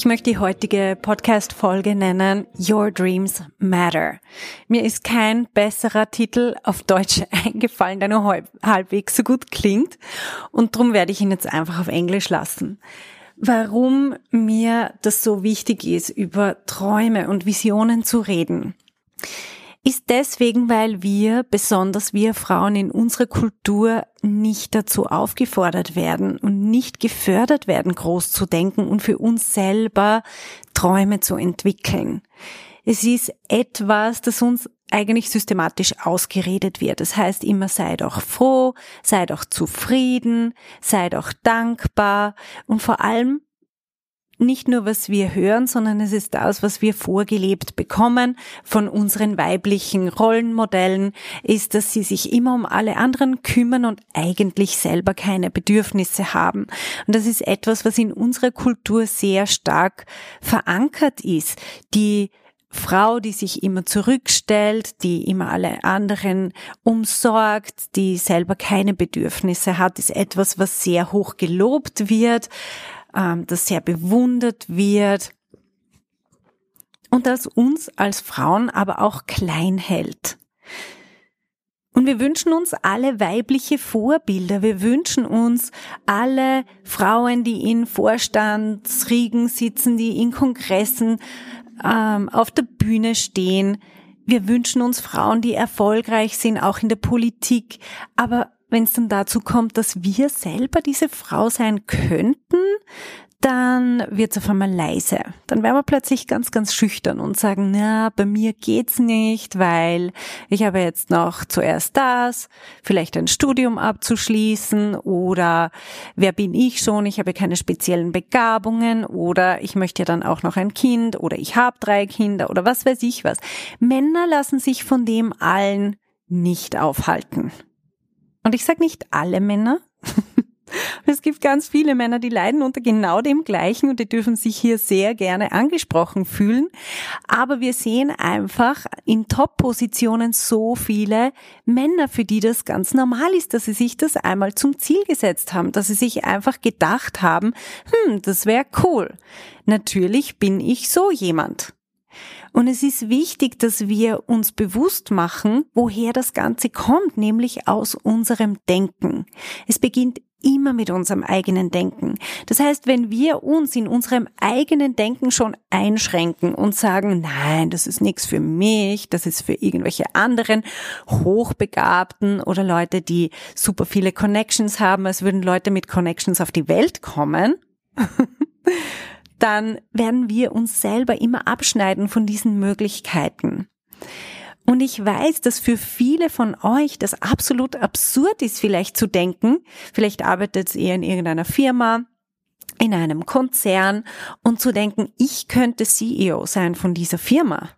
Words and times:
Ich 0.00 0.06
möchte 0.06 0.30
die 0.30 0.38
heutige 0.38 0.96
Podcast-Folge 0.98 1.94
nennen 1.94 2.46
Your 2.58 2.90
Dreams 2.90 3.42
Matter. 3.58 4.18
Mir 4.66 4.82
ist 4.82 5.04
kein 5.04 5.46
besserer 5.52 6.10
Titel 6.10 6.54
auf 6.64 6.82
Deutsch 6.82 7.20
eingefallen, 7.44 8.00
der 8.00 8.08
nur 8.08 8.42
halbwegs 8.62 9.14
so 9.14 9.22
gut 9.22 9.50
klingt. 9.50 9.98
Und 10.52 10.74
darum 10.74 10.94
werde 10.94 11.12
ich 11.12 11.20
ihn 11.20 11.30
jetzt 11.30 11.46
einfach 11.46 11.78
auf 11.78 11.88
Englisch 11.88 12.30
lassen. 12.30 12.80
Warum 13.36 14.14
mir 14.30 14.94
das 15.02 15.22
so 15.22 15.42
wichtig 15.42 15.84
ist, 15.84 16.08
über 16.08 16.64
Träume 16.64 17.28
und 17.28 17.44
Visionen 17.44 18.02
zu 18.02 18.20
reden 18.20 18.74
ist 19.82 20.04
deswegen, 20.08 20.68
weil 20.68 21.02
wir, 21.02 21.42
besonders 21.42 22.12
wir 22.12 22.34
Frauen 22.34 22.76
in 22.76 22.90
unserer 22.90 23.26
Kultur, 23.26 24.04
nicht 24.22 24.74
dazu 24.74 25.06
aufgefordert 25.06 25.96
werden 25.96 26.36
und 26.36 26.70
nicht 26.70 27.00
gefördert 27.00 27.66
werden, 27.66 27.94
groß 27.94 28.30
zu 28.30 28.44
denken 28.44 28.86
und 28.86 29.00
für 29.00 29.18
uns 29.18 29.54
selber 29.54 30.22
Träume 30.74 31.20
zu 31.20 31.36
entwickeln. 31.36 32.22
Es 32.84 33.04
ist 33.04 33.32
etwas, 33.48 34.20
das 34.20 34.42
uns 34.42 34.68
eigentlich 34.90 35.30
systematisch 35.30 35.94
ausgeredet 36.02 36.80
wird. 36.80 37.00
Das 37.00 37.16
heißt 37.16 37.44
immer, 37.44 37.68
sei 37.68 37.96
doch 37.96 38.20
froh, 38.20 38.74
sei 39.02 39.26
doch 39.26 39.44
zufrieden, 39.44 40.54
sei 40.80 41.08
doch 41.08 41.32
dankbar 41.42 42.34
und 42.66 42.82
vor 42.82 43.00
allem 43.00 43.40
nicht 44.40 44.68
nur, 44.68 44.84
was 44.84 45.08
wir 45.08 45.34
hören, 45.34 45.66
sondern 45.66 46.00
es 46.00 46.12
ist 46.12 46.34
das, 46.34 46.62
was 46.62 46.82
wir 46.82 46.94
vorgelebt 46.94 47.76
bekommen 47.76 48.36
von 48.64 48.88
unseren 48.88 49.38
weiblichen 49.38 50.08
Rollenmodellen, 50.08 51.12
ist, 51.42 51.74
dass 51.74 51.92
sie 51.92 52.02
sich 52.02 52.32
immer 52.32 52.54
um 52.54 52.66
alle 52.66 52.96
anderen 52.96 53.42
kümmern 53.42 53.84
und 53.84 54.00
eigentlich 54.14 54.76
selber 54.76 55.14
keine 55.14 55.50
Bedürfnisse 55.50 56.34
haben. 56.34 56.66
Und 57.06 57.14
das 57.14 57.26
ist 57.26 57.46
etwas, 57.46 57.84
was 57.84 57.98
in 57.98 58.12
unserer 58.12 58.50
Kultur 58.50 59.06
sehr 59.06 59.46
stark 59.46 60.06
verankert 60.40 61.20
ist. 61.20 61.60
Die 61.94 62.30
Frau, 62.72 63.18
die 63.18 63.32
sich 63.32 63.64
immer 63.64 63.84
zurückstellt, 63.84 65.02
die 65.02 65.24
immer 65.24 65.50
alle 65.50 65.82
anderen 65.82 66.52
umsorgt, 66.84 67.96
die 67.96 68.16
selber 68.16 68.54
keine 68.54 68.94
Bedürfnisse 68.94 69.76
hat, 69.78 69.98
ist 69.98 70.10
etwas, 70.10 70.58
was 70.58 70.84
sehr 70.84 71.10
hoch 71.10 71.36
gelobt 71.36 72.08
wird 72.08 72.48
ähm, 73.14 73.46
das 73.46 73.66
sehr 73.66 73.80
bewundert 73.80 74.66
wird 74.68 75.32
und 77.10 77.26
das 77.26 77.46
uns 77.46 77.88
als 77.96 78.20
Frauen 78.20 78.70
aber 78.70 79.00
auch 79.00 79.26
klein 79.26 79.78
hält. 79.78 80.38
Und 81.92 82.06
wir 82.06 82.20
wünschen 82.20 82.52
uns 82.52 82.72
alle 82.72 83.18
weibliche 83.18 83.76
Vorbilder. 83.76 84.62
Wir 84.62 84.80
wünschen 84.80 85.26
uns 85.26 85.72
alle 86.06 86.64
Frauen, 86.84 87.42
die 87.42 87.68
in 87.68 87.84
Vorstandsriegen 87.84 89.48
sitzen, 89.48 89.96
die 89.96 90.22
in 90.22 90.30
Kongressen 90.30 91.18
ähm, 91.84 92.28
auf 92.28 92.52
der 92.52 92.62
Bühne 92.62 93.16
stehen. 93.16 93.82
Wir 94.24 94.46
wünschen 94.46 94.82
uns 94.82 95.00
Frauen, 95.00 95.40
die 95.40 95.54
erfolgreich 95.54 96.38
sind, 96.38 96.58
auch 96.58 96.78
in 96.78 96.88
der 96.88 96.96
Politik. 96.96 97.80
Aber 98.14 98.52
wenn 98.68 98.84
es 98.84 98.92
dann 98.92 99.08
dazu 99.08 99.40
kommt, 99.40 99.76
dass 99.76 100.02
wir 100.02 100.28
selber 100.28 100.80
diese 100.80 101.08
Frau 101.08 101.50
sein 101.50 101.86
könnten, 101.86 102.49
dann 103.40 104.04
wird 104.10 104.32
es 104.32 104.38
auf 104.38 104.50
einmal 104.50 104.70
leise. 104.70 105.20
Dann 105.46 105.62
werden 105.62 105.74
wir 105.74 105.82
plötzlich 105.82 106.26
ganz, 106.26 106.50
ganz 106.50 106.74
schüchtern 106.74 107.20
und 107.20 107.38
sagen, 107.38 107.70
na, 107.70 108.10
bei 108.14 108.26
mir 108.26 108.52
geht's 108.52 108.98
nicht, 108.98 109.58
weil 109.58 110.12
ich 110.50 110.62
habe 110.62 110.80
jetzt 110.80 111.08
noch 111.08 111.46
zuerst 111.46 111.96
das, 111.96 112.50
vielleicht 112.82 113.16
ein 113.16 113.28
Studium 113.28 113.78
abzuschließen 113.78 114.94
oder 114.94 115.70
wer 116.16 116.32
bin 116.32 116.52
ich 116.52 116.80
schon, 116.80 117.06
ich 117.06 117.18
habe 117.18 117.32
keine 117.32 117.56
speziellen 117.56 118.12
Begabungen 118.12 119.06
oder 119.06 119.62
ich 119.62 119.74
möchte 119.74 120.02
ja 120.02 120.06
dann 120.06 120.22
auch 120.22 120.42
noch 120.42 120.56
ein 120.56 120.74
Kind 120.74 121.18
oder 121.18 121.38
ich 121.38 121.56
habe 121.56 121.78
drei 121.80 122.06
Kinder 122.06 122.50
oder 122.50 122.66
was 122.66 122.84
weiß 122.84 123.02
ich 123.02 123.24
was. 123.24 123.38
Männer 123.78 124.26
lassen 124.26 124.58
sich 124.58 124.84
von 124.84 125.06
dem 125.06 125.32
allen 125.38 125.96
nicht 126.28 126.76
aufhalten. 126.76 127.52
Und 128.44 128.54
ich 128.54 128.66
sage 128.66 128.80
nicht 128.80 129.06
alle 129.10 129.40
Männer. 129.40 129.80
Es 131.06 131.22
gibt 131.22 131.40
ganz 131.40 131.68
viele 131.68 131.94
Männer, 131.94 132.18
die 132.18 132.28
leiden 132.28 132.62
unter 132.62 132.80
genau 132.80 133.20
dem 133.20 133.44
Gleichen 133.44 133.90
und 133.90 134.00
die 134.00 134.08
dürfen 134.08 134.36
sich 134.36 134.56
hier 134.56 134.78
sehr 134.78 135.14
gerne 135.14 135.52
angesprochen 135.52 136.24
fühlen. 136.24 136.68
Aber 137.28 137.60
wir 137.60 137.72
sehen 137.72 138.10
einfach 138.10 138.86
in 139.04 139.28
Top-Positionen 139.28 140.32
so 140.32 140.74
viele 140.74 141.32
Männer, 141.64 142.08
für 142.08 142.24
die 142.24 142.40
das 142.40 142.64
ganz 142.64 142.94
normal 142.94 143.32
ist, 143.34 143.54
dass 143.54 143.64
sie 143.64 143.72
sich 143.72 143.96
das 143.96 144.16
einmal 144.16 144.54
zum 144.54 144.78
Ziel 144.78 145.02
gesetzt 145.06 145.52
haben, 145.52 145.72
dass 145.72 145.88
sie 145.88 145.94
sich 145.94 146.24
einfach 146.24 146.60
gedacht 146.60 147.22
haben, 147.22 147.52
hm, 148.06 148.22
das 148.22 148.46
wäre 148.46 148.66
cool. 148.84 149.14
Natürlich 149.66 150.38
bin 150.38 150.60
ich 150.60 150.88
so 150.90 151.10
jemand. 151.10 151.74
Und 152.52 152.66
es 152.66 152.82
ist 152.82 153.08
wichtig, 153.08 153.58
dass 153.58 153.88
wir 153.88 154.28
uns 154.28 154.52
bewusst 154.52 155.10
machen, 155.10 155.66
woher 155.72 156.12
das 156.12 156.32
Ganze 156.32 156.68
kommt, 156.68 157.16
nämlich 157.16 157.68
aus 157.68 157.94
unserem 157.94 158.58
Denken. 158.68 159.26
Es 159.68 159.78
beginnt 159.78 160.20
immer 160.42 160.72
mit 160.72 160.90
unserem 160.90 161.22
eigenen 161.22 161.70
Denken. 161.70 162.16
Das 162.46 162.60
heißt, 162.60 162.86
wenn 162.86 163.10
wir 163.10 163.42
uns 163.42 163.76
in 163.76 163.88
unserem 163.88 164.28
eigenen 164.40 164.96
Denken 164.96 165.30
schon 165.30 165.56
einschränken 165.70 166.54
und 166.54 166.74
sagen, 166.74 167.20
nein, 167.20 167.70
das 167.70 167.86
ist 167.86 168.00
nichts 168.00 168.26
für 168.26 168.40
mich, 168.40 169.08
das 169.08 169.26
ist 169.26 169.42
für 169.42 169.54
irgendwelche 169.54 170.04
anderen 170.14 170.62
Hochbegabten 171.08 172.40
oder 172.42 172.64
Leute, 172.64 173.02
die 173.02 173.30
super 173.54 173.84
viele 173.84 174.12
Connections 174.12 174.80
haben, 174.80 175.06
als 175.06 175.22
würden 175.22 175.42
Leute 175.42 175.70
mit 175.70 175.88
Connections 175.88 176.40
auf 176.40 176.52
die 176.52 176.68
Welt 176.68 177.02
kommen, 177.02 177.56
dann 179.38 179.80
werden 179.92 180.28
wir 180.28 180.52
uns 180.52 180.80
selber 180.80 181.20
immer 181.20 181.46
abschneiden 181.46 182.08
von 182.08 182.26
diesen 182.26 182.58
Möglichkeiten. 182.58 183.68
Und 184.70 184.82
ich 184.82 185.04
weiß, 185.04 185.40
dass 185.40 185.58
für 185.58 185.76
viele 185.76 186.30
von 186.30 186.54
euch 186.62 186.96
das 186.96 187.20
absolut 187.20 187.74
absurd 187.74 188.40
ist, 188.40 188.60
vielleicht 188.60 188.96
zu 188.96 189.08
denken. 189.08 189.64
Vielleicht 189.92 190.24
arbeitet 190.24 190.76
ihr 190.76 190.94
in 190.94 191.02
irgendeiner 191.02 191.44
Firma, 191.44 192.04
in 192.78 192.94
einem 192.94 193.26
Konzern 193.26 194.04
und 194.44 194.60
zu 194.60 194.70
denken, 194.70 195.12
ich 195.18 195.48
könnte 195.48 195.82
CEO 195.82 196.46
sein 196.46 196.76
von 196.76 196.94
dieser 196.94 197.18
Firma. 197.18 197.70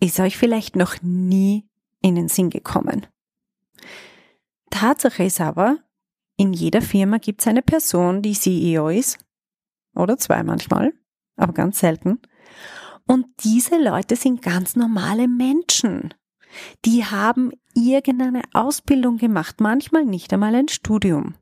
Ist 0.00 0.18
euch 0.18 0.36
vielleicht 0.36 0.74
noch 0.74 0.96
nie 1.02 1.68
in 2.02 2.16
den 2.16 2.26
Sinn 2.26 2.50
gekommen. 2.50 3.06
Tatsache 4.70 5.22
ist 5.22 5.40
aber, 5.40 5.78
in 6.36 6.52
jeder 6.52 6.82
Firma 6.82 7.18
gibt 7.18 7.42
es 7.42 7.46
eine 7.46 7.62
Person, 7.62 8.22
die 8.22 8.34
CEO 8.34 8.88
ist 8.88 9.20
oder 9.94 10.16
zwei 10.16 10.42
manchmal, 10.42 10.94
aber 11.36 11.52
ganz 11.52 11.78
selten. 11.78 12.20
Und 13.08 13.26
diese 13.42 13.82
Leute 13.82 14.14
sind 14.14 14.42
ganz 14.42 14.76
normale 14.76 15.26
Menschen. 15.26 16.14
Die 16.84 17.04
haben 17.04 17.50
irgendeine 17.74 18.42
Ausbildung 18.52 19.16
gemacht, 19.18 19.60
manchmal 19.60 20.04
nicht 20.04 20.32
einmal 20.32 20.54
ein 20.54 20.68
Studium. 20.68 21.34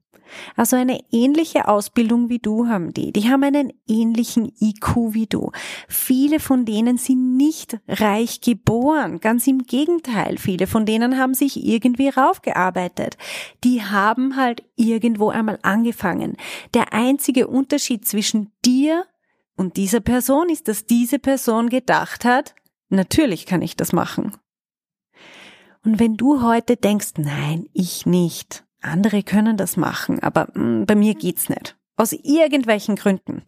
Also 0.56 0.76
eine 0.76 1.00
ähnliche 1.12 1.69
Ausbildung 1.69 2.28
wie 2.28 2.38
du 2.38 2.66
haben 2.66 2.93
die. 2.93 3.12
Die 3.12 3.28
haben 3.31 3.44
einen 3.44 3.73
ähnlichen 3.87 4.52
IQ 4.61 5.14
wie 5.14 5.26
du. 5.26 5.52
Viele 5.88 6.41
von 6.41 6.64
denen 6.64 6.99
sind 6.99 7.37
nicht 7.37 7.79
reich 7.88 8.41
geboren. 8.41 9.20
Ganz 9.20 9.46
im 9.46 9.62
Gegenteil. 9.62 10.38
Viele 10.38 10.67
von 10.67 10.87
denen 10.87 11.19
haben 11.19 11.35
sich 11.35 11.64
irgendwie 11.64 12.08
raufgearbeitet. 12.08 13.17
Die 13.64 13.82
haben 13.82 14.37
halt 14.37 14.62
irgendwo 14.76 15.31
einmal 15.31 15.58
angefangen. 15.62 16.37
Der 16.75 16.93
einzige 16.93 17.46
Unterschied 17.46 18.06
zwischen 18.06 18.50
dir 18.64 19.05
und 19.56 19.76
dieser 19.76 20.00
Person 20.00 20.49
ist, 20.50 20.69
dass 20.69 20.85
diese 20.85 21.19
Person 21.19 21.69
gedacht 21.69 22.25
hat, 22.25 22.55
natürlich 22.88 23.47
kann 23.47 23.62
ich 23.62 23.76
das 23.76 23.93
machen. 23.93 24.37
Und 25.85 25.99
wenn 25.99 26.17
du 26.17 26.43
heute 26.43 26.76
denkst, 26.76 27.12
nein, 27.17 27.69
ich 27.73 28.06
nicht, 28.06 28.64
andere 28.82 29.23
können 29.23 29.56
das 29.56 29.76
machen, 29.76 30.20
aber 30.20 30.49
mh, 30.55 30.62
mm, 30.62 30.87
bei 30.87 30.94
mir 30.94 31.14
geht's 31.14 31.49
nicht. 31.49 31.76
Aus 31.99 32.12
irgendwelchen 32.12 32.97
Gründen. 32.97 33.43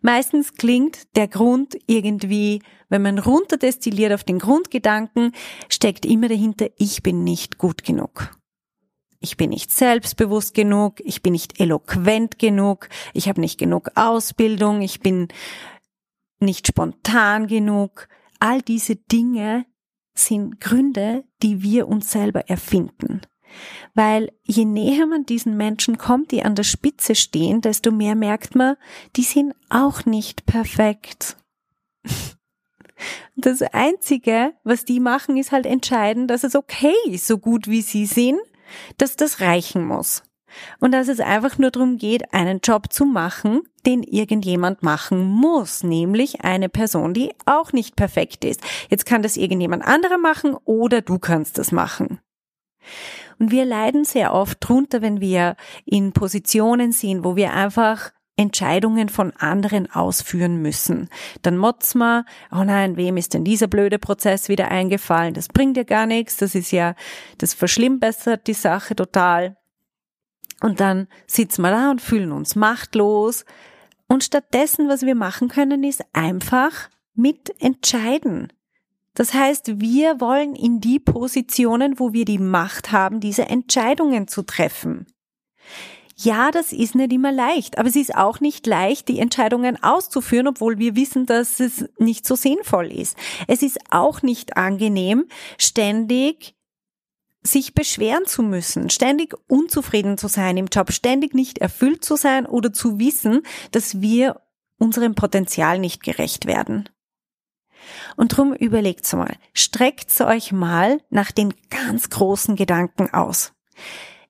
Meistens 0.00 0.54
klingt 0.54 1.14
der 1.16 1.28
Grund 1.28 1.76
irgendwie, 1.86 2.62
wenn 2.88 3.02
man 3.02 3.18
runterdestilliert 3.18 4.14
auf 4.14 4.24
den 4.24 4.38
Grundgedanken, 4.38 5.32
steckt 5.68 6.06
immer 6.06 6.28
dahinter, 6.28 6.68
ich 6.78 7.02
bin 7.02 7.24
nicht 7.24 7.58
gut 7.58 7.84
genug. 7.84 8.30
Ich 9.20 9.36
bin 9.36 9.50
nicht 9.50 9.70
selbstbewusst 9.70 10.54
genug, 10.54 11.00
ich 11.00 11.22
bin 11.22 11.32
nicht 11.32 11.60
eloquent 11.60 12.38
genug, 12.38 12.88
ich 13.12 13.28
habe 13.28 13.40
nicht 13.40 13.58
genug 13.58 13.90
Ausbildung, 13.94 14.80
ich 14.80 15.00
bin 15.00 15.28
nicht 16.40 16.66
spontan 16.66 17.46
genug. 17.46 18.08
All 18.38 18.62
diese 18.62 18.96
Dinge 18.96 19.66
sind 20.14 20.60
Gründe, 20.60 21.24
die 21.42 21.62
wir 21.62 21.86
uns 21.86 22.10
selber 22.10 22.48
erfinden. 22.48 23.20
Weil 23.94 24.32
je 24.44 24.64
näher 24.64 25.06
man 25.06 25.26
diesen 25.26 25.56
Menschen 25.56 25.98
kommt, 25.98 26.30
die 26.30 26.42
an 26.42 26.54
der 26.54 26.62
Spitze 26.62 27.14
stehen, 27.14 27.60
desto 27.60 27.90
mehr 27.90 28.14
merkt 28.14 28.54
man, 28.54 28.76
die 29.16 29.22
sind 29.22 29.54
auch 29.68 30.06
nicht 30.06 30.46
perfekt. 30.46 31.36
Das 33.34 33.62
Einzige, 33.62 34.52
was 34.62 34.84
die 34.84 35.00
machen, 35.00 35.38
ist 35.38 35.52
halt 35.52 35.64
entscheiden, 35.64 36.28
dass 36.28 36.44
es 36.44 36.54
okay 36.54 36.92
ist, 37.06 37.26
so 37.26 37.38
gut 37.38 37.66
wie 37.66 37.80
sie 37.80 38.04
sind, 38.04 38.38
dass 38.98 39.16
das 39.16 39.40
reichen 39.40 39.84
muss. 39.84 40.22
Und 40.80 40.92
dass 40.92 41.08
es 41.08 41.20
einfach 41.20 41.58
nur 41.58 41.70
darum 41.70 41.96
geht, 41.96 42.34
einen 42.34 42.60
Job 42.60 42.92
zu 42.92 43.04
machen, 43.04 43.62
den 43.86 44.02
irgendjemand 44.02 44.82
machen 44.82 45.24
muss, 45.24 45.82
nämlich 45.82 46.42
eine 46.42 46.68
Person, 46.68 47.14
die 47.14 47.32
auch 47.46 47.72
nicht 47.72 47.96
perfekt 47.96 48.44
ist. 48.44 48.60
Jetzt 48.88 49.06
kann 49.06 49.22
das 49.22 49.36
irgendjemand 49.36 49.84
anderer 49.84 50.18
machen 50.18 50.56
oder 50.64 51.02
du 51.02 51.18
kannst 51.18 51.58
das 51.58 51.72
machen. 51.72 52.18
Und 53.38 53.50
wir 53.50 53.64
leiden 53.64 54.04
sehr 54.04 54.34
oft 54.34 54.58
drunter, 54.60 55.02
wenn 55.02 55.20
wir 55.20 55.56
in 55.84 56.12
Positionen 56.12 56.92
sind, 56.92 57.24
wo 57.24 57.36
wir 57.36 57.52
einfach 57.52 58.10
Entscheidungen 58.40 59.10
von 59.10 59.32
anderen 59.36 59.90
ausführen 59.90 60.62
müssen. 60.62 61.10
Dann 61.42 61.58
motzt 61.58 61.94
man, 61.94 62.24
oh 62.50 62.64
nein, 62.64 62.96
wem 62.96 63.18
ist 63.18 63.34
denn 63.34 63.44
dieser 63.44 63.66
blöde 63.66 63.98
Prozess 63.98 64.48
wieder 64.48 64.70
eingefallen? 64.70 65.34
Das 65.34 65.48
bringt 65.48 65.76
ja 65.76 65.82
gar 65.82 66.06
nichts, 66.06 66.38
das 66.38 66.54
ist 66.54 66.70
ja, 66.70 66.94
das 67.36 67.52
verschlimmbessert 67.52 68.46
die 68.46 68.54
Sache 68.54 68.96
total. 68.96 69.58
Und 70.62 70.80
dann 70.80 71.06
sitzen 71.26 71.60
wir 71.60 71.70
da 71.70 71.90
und 71.90 72.00
fühlen 72.00 72.32
uns 72.32 72.56
machtlos. 72.56 73.44
Und 74.08 74.24
stattdessen, 74.24 74.88
was 74.88 75.02
wir 75.02 75.14
machen 75.14 75.48
können, 75.48 75.84
ist 75.84 76.02
einfach 76.14 76.88
mit 77.14 77.54
entscheiden. 77.60 78.54
Das 79.12 79.34
heißt, 79.34 79.80
wir 79.80 80.18
wollen 80.18 80.54
in 80.54 80.80
die 80.80 80.98
Positionen, 80.98 81.98
wo 81.98 82.14
wir 82.14 82.24
die 82.24 82.38
Macht 82.38 82.90
haben, 82.90 83.20
diese 83.20 83.46
Entscheidungen 83.50 84.28
zu 84.28 84.42
treffen. 84.42 85.06
Ja, 86.22 86.50
das 86.50 86.74
ist 86.74 86.94
nicht 86.94 87.14
immer 87.14 87.32
leicht, 87.32 87.78
aber 87.78 87.88
es 87.88 87.96
ist 87.96 88.14
auch 88.14 88.40
nicht 88.40 88.66
leicht, 88.66 89.08
die 89.08 89.20
Entscheidungen 89.20 89.82
auszuführen, 89.82 90.48
obwohl 90.48 90.78
wir 90.78 90.94
wissen, 90.94 91.24
dass 91.24 91.60
es 91.60 91.88
nicht 91.98 92.26
so 92.26 92.34
sinnvoll 92.34 92.92
ist. 92.92 93.16
Es 93.46 93.62
ist 93.62 93.78
auch 93.90 94.20
nicht 94.20 94.58
angenehm, 94.58 95.24
ständig 95.56 96.54
sich 97.42 97.72
beschweren 97.72 98.26
zu 98.26 98.42
müssen, 98.42 98.90
ständig 98.90 99.34
unzufrieden 99.48 100.18
zu 100.18 100.28
sein 100.28 100.58
im 100.58 100.66
Job, 100.66 100.92
ständig 100.92 101.32
nicht 101.32 101.56
erfüllt 101.56 102.04
zu 102.04 102.16
sein 102.16 102.44
oder 102.44 102.70
zu 102.70 102.98
wissen, 102.98 103.40
dass 103.70 104.02
wir 104.02 104.42
unserem 104.76 105.14
Potenzial 105.14 105.78
nicht 105.78 106.02
gerecht 106.02 106.44
werden. 106.44 106.90
Und 108.16 108.36
drum 108.36 108.52
überlegt's 108.52 109.14
mal, 109.14 109.36
streckt's 109.54 110.20
euch 110.20 110.52
mal 110.52 111.00
nach 111.08 111.32
den 111.32 111.54
ganz 111.70 112.10
großen 112.10 112.56
Gedanken 112.56 113.14
aus. 113.14 113.54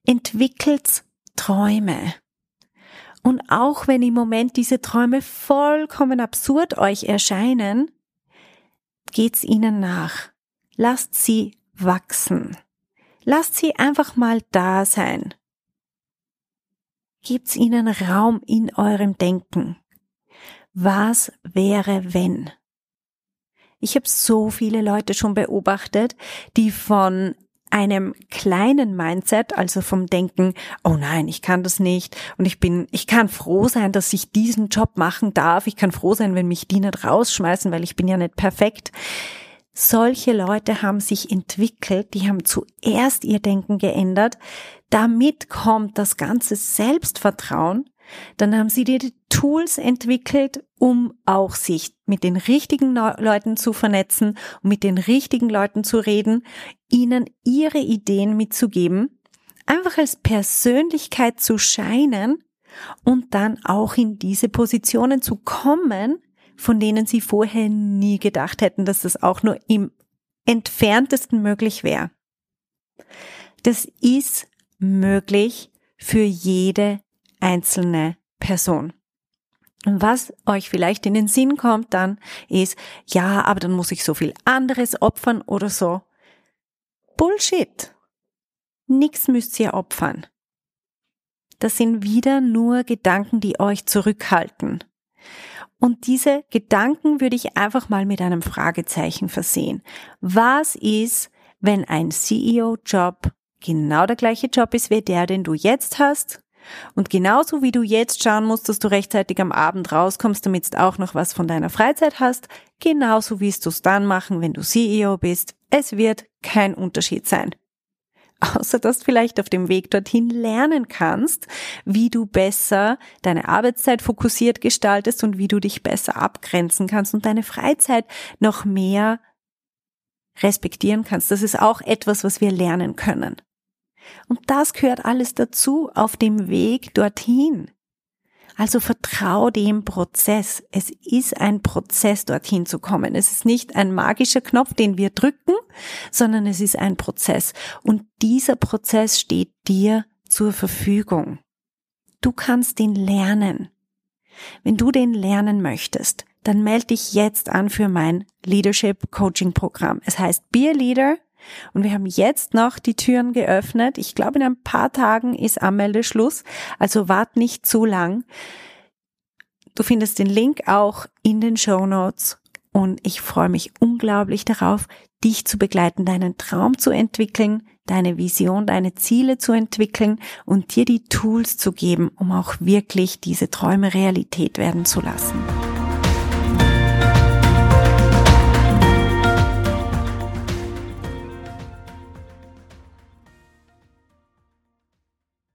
Entwickelt 0.06 1.02
Träume. 1.40 2.12
Und 3.22 3.40
auch 3.48 3.86
wenn 3.86 4.02
im 4.02 4.12
Moment 4.12 4.58
diese 4.58 4.82
Träume 4.82 5.22
vollkommen 5.22 6.20
absurd 6.20 6.76
euch 6.76 7.04
erscheinen, 7.04 7.90
geht's 9.10 9.42
ihnen 9.42 9.80
nach. 9.80 10.30
Lasst 10.76 11.14
sie 11.14 11.56
wachsen. 11.72 12.58
Lasst 13.24 13.56
sie 13.56 13.74
einfach 13.76 14.16
mal 14.16 14.42
da 14.52 14.84
sein. 14.84 15.34
Gebt's 17.22 17.56
ihnen 17.56 17.88
Raum 17.88 18.42
in 18.46 18.74
eurem 18.74 19.16
Denken. 19.16 19.76
Was 20.74 21.32
wäre, 21.42 22.12
wenn? 22.12 22.50
Ich 23.78 23.94
habe 23.96 24.08
so 24.08 24.50
viele 24.50 24.82
Leute 24.82 25.14
schon 25.14 25.32
beobachtet, 25.32 26.16
die 26.58 26.70
von 26.70 27.34
einem 27.70 28.14
kleinen 28.30 28.96
Mindset, 28.96 29.56
also 29.56 29.80
vom 29.80 30.06
Denken, 30.06 30.54
oh 30.84 30.96
nein, 30.96 31.28
ich 31.28 31.42
kann 31.42 31.62
das 31.62 31.80
nicht 31.80 32.16
und 32.36 32.44
ich 32.44 32.60
bin, 32.60 32.86
ich 32.90 33.06
kann 33.06 33.28
froh 33.28 33.68
sein, 33.68 33.92
dass 33.92 34.12
ich 34.12 34.32
diesen 34.32 34.68
Job 34.68 34.96
machen 34.96 35.34
darf. 35.34 35.66
Ich 35.66 35.76
kann 35.76 35.92
froh 35.92 36.14
sein, 36.14 36.34
wenn 36.34 36.48
mich 36.48 36.68
die 36.68 36.80
nicht 36.80 37.04
rausschmeißen, 37.04 37.70
weil 37.72 37.84
ich 37.84 37.96
bin 37.96 38.08
ja 38.08 38.16
nicht 38.16 38.36
perfekt. 38.36 38.92
Solche 39.72 40.32
Leute 40.32 40.82
haben 40.82 41.00
sich 41.00 41.30
entwickelt, 41.30 42.12
die 42.14 42.28
haben 42.28 42.44
zuerst 42.44 43.24
ihr 43.24 43.38
Denken 43.38 43.78
geändert. 43.78 44.36
Damit 44.90 45.48
kommt 45.48 45.96
das 45.96 46.16
ganze 46.16 46.56
Selbstvertrauen 46.56 47.88
dann 48.36 48.56
haben 48.56 48.68
sie 48.68 48.84
die 48.84 49.14
Tools 49.28 49.78
entwickelt, 49.78 50.64
um 50.78 51.14
auch 51.26 51.54
sich 51.54 51.94
mit 52.06 52.24
den 52.24 52.36
richtigen 52.36 52.94
Leuten 52.94 53.56
zu 53.56 53.72
vernetzen, 53.72 54.36
mit 54.62 54.82
den 54.82 54.98
richtigen 54.98 55.48
Leuten 55.48 55.84
zu 55.84 55.98
reden, 55.98 56.44
ihnen 56.88 57.26
ihre 57.44 57.78
Ideen 57.78 58.36
mitzugeben, 58.36 59.20
einfach 59.66 59.98
als 59.98 60.16
Persönlichkeit 60.16 61.40
zu 61.40 61.58
scheinen 61.58 62.42
und 63.04 63.34
dann 63.34 63.58
auch 63.64 63.96
in 63.96 64.18
diese 64.18 64.48
Positionen 64.48 65.22
zu 65.22 65.36
kommen, 65.36 66.22
von 66.56 66.78
denen 66.80 67.06
sie 67.06 67.20
vorher 67.20 67.68
nie 67.68 68.18
gedacht 68.18 68.62
hätten, 68.62 68.84
dass 68.84 69.00
das 69.00 69.22
auch 69.22 69.42
nur 69.42 69.58
im 69.68 69.90
entferntesten 70.44 71.42
möglich 71.42 71.84
wäre. 71.84 72.10
Das 73.62 73.86
ist 74.00 74.46
möglich 74.78 75.70
für 75.96 76.22
jede 76.22 77.00
einzelne 77.40 78.16
Person. 78.38 78.92
Und 79.86 80.02
was 80.02 80.32
euch 80.46 80.68
vielleicht 80.68 81.06
in 81.06 81.14
den 81.14 81.28
Sinn 81.28 81.56
kommt 81.56 81.94
dann 81.94 82.18
ist, 82.48 82.76
ja, 83.06 83.44
aber 83.44 83.60
dann 83.60 83.72
muss 83.72 83.92
ich 83.92 84.04
so 84.04 84.14
viel 84.14 84.34
anderes 84.44 85.00
opfern 85.00 85.42
oder 85.42 85.70
so. 85.70 86.02
Bullshit. 87.16 87.94
Nix 88.86 89.28
müsst 89.28 89.58
ihr 89.60 89.74
opfern. 89.74 90.26
Das 91.60 91.76
sind 91.76 92.02
wieder 92.02 92.40
nur 92.40 92.84
Gedanken, 92.84 93.40
die 93.40 93.60
euch 93.60 93.86
zurückhalten. 93.86 94.84
Und 95.78 96.06
diese 96.06 96.44
Gedanken 96.50 97.20
würde 97.20 97.36
ich 97.36 97.56
einfach 97.56 97.88
mal 97.88 98.04
mit 98.04 98.20
einem 98.20 98.42
Fragezeichen 98.42 99.28
versehen. 99.28 99.82
Was 100.20 100.74
ist, 100.74 101.30
wenn 101.60 101.84
ein 101.84 102.10
CEO-Job 102.10 103.32
genau 103.60 104.06
der 104.06 104.16
gleiche 104.16 104.48
Job 104.48 104.74
ist 104.74 104.90
wie 104.90 105.02
der, 105.02 105.26
den 105.26 105.44
du 105.44 105.54
jetzt 105.54 105.98
hast? 105.98 106.42
Und 106.94 107.10
genauso 107.10 107.62
wie 107.62 107.72
du 107.72 107.82
jetzt 107.82 108.22
schauen 108.22 108.44
musst, 108.44 108.68
dass 108.68 108.78
du 108.78 108.88
rechtzeitig 108.88 109.40
am 109.40 109.52
Abend 109.52 109.92
rauskommst, 109.92 110.44
damit 110.44 110.72
du 110.72 110.80
auch 110.80 110.98
noch 110.98 111.14
was 111.14 111.32
von 111.32 111.48
deiner 111.48 111.70
Freizeit 111.70 112.20
hast, 112.20 112.48
genauso 112.80 113.40
wirst 113.40 113.66
du 113.66 113.70
es 113.70 113.82
dann 113.82 114.06
machen, 114.06 114.40
wenn 114.40 114.52
du 114.52 114.62
CEO 114.62 115.18
bist. 115.18 115.54
Es 115.70 115.96
wird 115.96 116.24
kein 116.42 116.74
Unterschied 116.74 117.26
sein. 117.26 117.54
Außer 118.40 118.78
dass 118.78 119.00
du 119.00 119.04
vielleicht 119.04 119.38
auf 119.38 119.48
dem 119.48 119.68
Weg 119.68 119.90
dorthin 119.90 120.30
lernen 120.30 120.88
kannst, 120.88 121.46
wie 121.84 122.08
du 122.10 122.26
besser 122.26 122.98
deine 123.22 123.48
Arbeitszeit 123.48 124.02
fokussiert 124.02 124.60
gestaltest 124.60 125.22
und 125.24 125.38
wie 125.38 125.48
du 125.48 125.60
dich 125.60 125.82
besser 125.82 126.16
abgrenzen 126.16 126.86
kannst 126.86 127.14
und 127.14 127.26
deine 127.26 127.42
Freizeit 127.42 128.06
noch 128.38 128.64
mehr 128.64 129.20
respektieren 130.42 131.04
kannst. 131.04 131.30
Das 131.30 131.42
ist 131.42 131.60
auch 131.60 131.80
etwas, 131.82 132.24
was 132.24 132.40
wir 132.40 132.50
lernen 132.50 132.96
können. 132.96 133.36
Und 134.28 134.38
das 134.46 134.72
gehört 134.72 135.04
alles 135.04 135.34
dazu 135.34 135.90
auf 135.94 136.16
dem 136.16 136.48
Weg 136.48 136.94
dorthin. 136.94 137.70
Also 138.56 138.78
vertrau 138.78 139.48
dem 139.50 139.84
Prozess. 139.84 140.62
Es 140.70 140.90
ist 140.90 141.40
ein 141.40 141.62
Prozess, 141.62 142.26
dorthin 142.26 142.66
zu 142.66 142.78
kommen. 142.78 143.14
Es 143.14 143.32
ist 143.32 143.46
nicht 143.46 143.74
ein 143.74 143.94
magischer 143.94 144.42
Knopf, 144.42 144.74
den 144.74 144.98
wir 144.98 145.10
drücken, 145.10 145.54
sondern 146.10 146.46
es 146.46 146.60
ist 146.60 146.78
ein 146.78 146.96
Prozess. 146.96 147.54
Und 147.82 148.02
dieser 148.20 148.56
Prozess 148.56 149.18
steht 149.18 149.52
dir 149.66 150.04
zur 150.28 150.52
Verfügung. 150.52 151.38
Du 152.20 152.32
kannst 152.32 152.78
den 152.78 152.94
lernen. 152.94 153.70
Wenn 154.62 154.76
du 154.76 154.90
den 154.90 155.14
lernen 155.14 155.62
möchtest, 155.62 156.26
dann 156.42 156.62
melde 156.62 156.88
dich 156.88 157.14
jetzt 157.14 157.48
an 157.48 157.70
für 157.70 157.88
mein 157.88 158.24
Leadership 158.44 159.10
Coaching 159.10 159.52
Programm. 159.52 160.00
Es 160.04 160.18
heißt 160.18 160.50
Be 160.50 160.70
a 160.70 160.72
Leader 160.72 161.16
und 161.72 161.84
wir 161.84 161.92
haben 161.92 162.06
jetzt 162.06 162.54
noch 162.54 162.78
die 162.78 162.94
Türen 162.94 163.32
geöffnet. 163.32 163.98
Ich 163.98 164.14
glaube, 164.14 164.38
in 164.38 164.44
ein 164.44 164.62
paar 164.62 164.92
Tagen 164.92 165.34
ist 165.34 165.60
Anmeldeschluss. 165.60 166.44
Also 166.78 167.08
wart 167.08 167.36
nicht 167.36 167.66
zu 167.66 167.84
lang. 167.84 168.24
Du 169.74 169.82
findest 169.82 170.18
den 170.18 170.26
Link 170.26 170.62
auch 170.66 171.06
in 171.22 171.40
den 171.40 171.56
Show 171.56 171.86
Notes. 171.86 172.38
Und 172.72 173.00
ich 173.04 173.20
freue 173.20 173.48
mich 173.48 173.72
unglaublich 173.80 174.44
darauf, 174.44 174.86
dich 175.24 175.44
zu 175.44 175.58
begleiten, 175.58 176.04
deinen 176.04 176.38
Traum 176.38 176.78
zu 176.78 176.90
entwickeln, 176.90 177.64
deine 177.86 178.16
Vision, 178.16 178.66
deine 178.66 178.94
Ziele 178.94 179.38
zu 179.38 179.52
entwickeln 179.52 180.20
und 180.44 180.76
dir 180.76 180.84
die 180.84 181.04
Tools 181.04 181.56
zu 181.56 181.72
geben, 181.72 182.10
um 182.16 182.30
auch 182.30 182.54
wirklich 182.60 183.20
diese 183.20 183.50
Träume 183.50 183.92
Realität 183.92 184.58
werden 184.58 184.84
zu 184.84 185.00
lassen. 185.00 185.34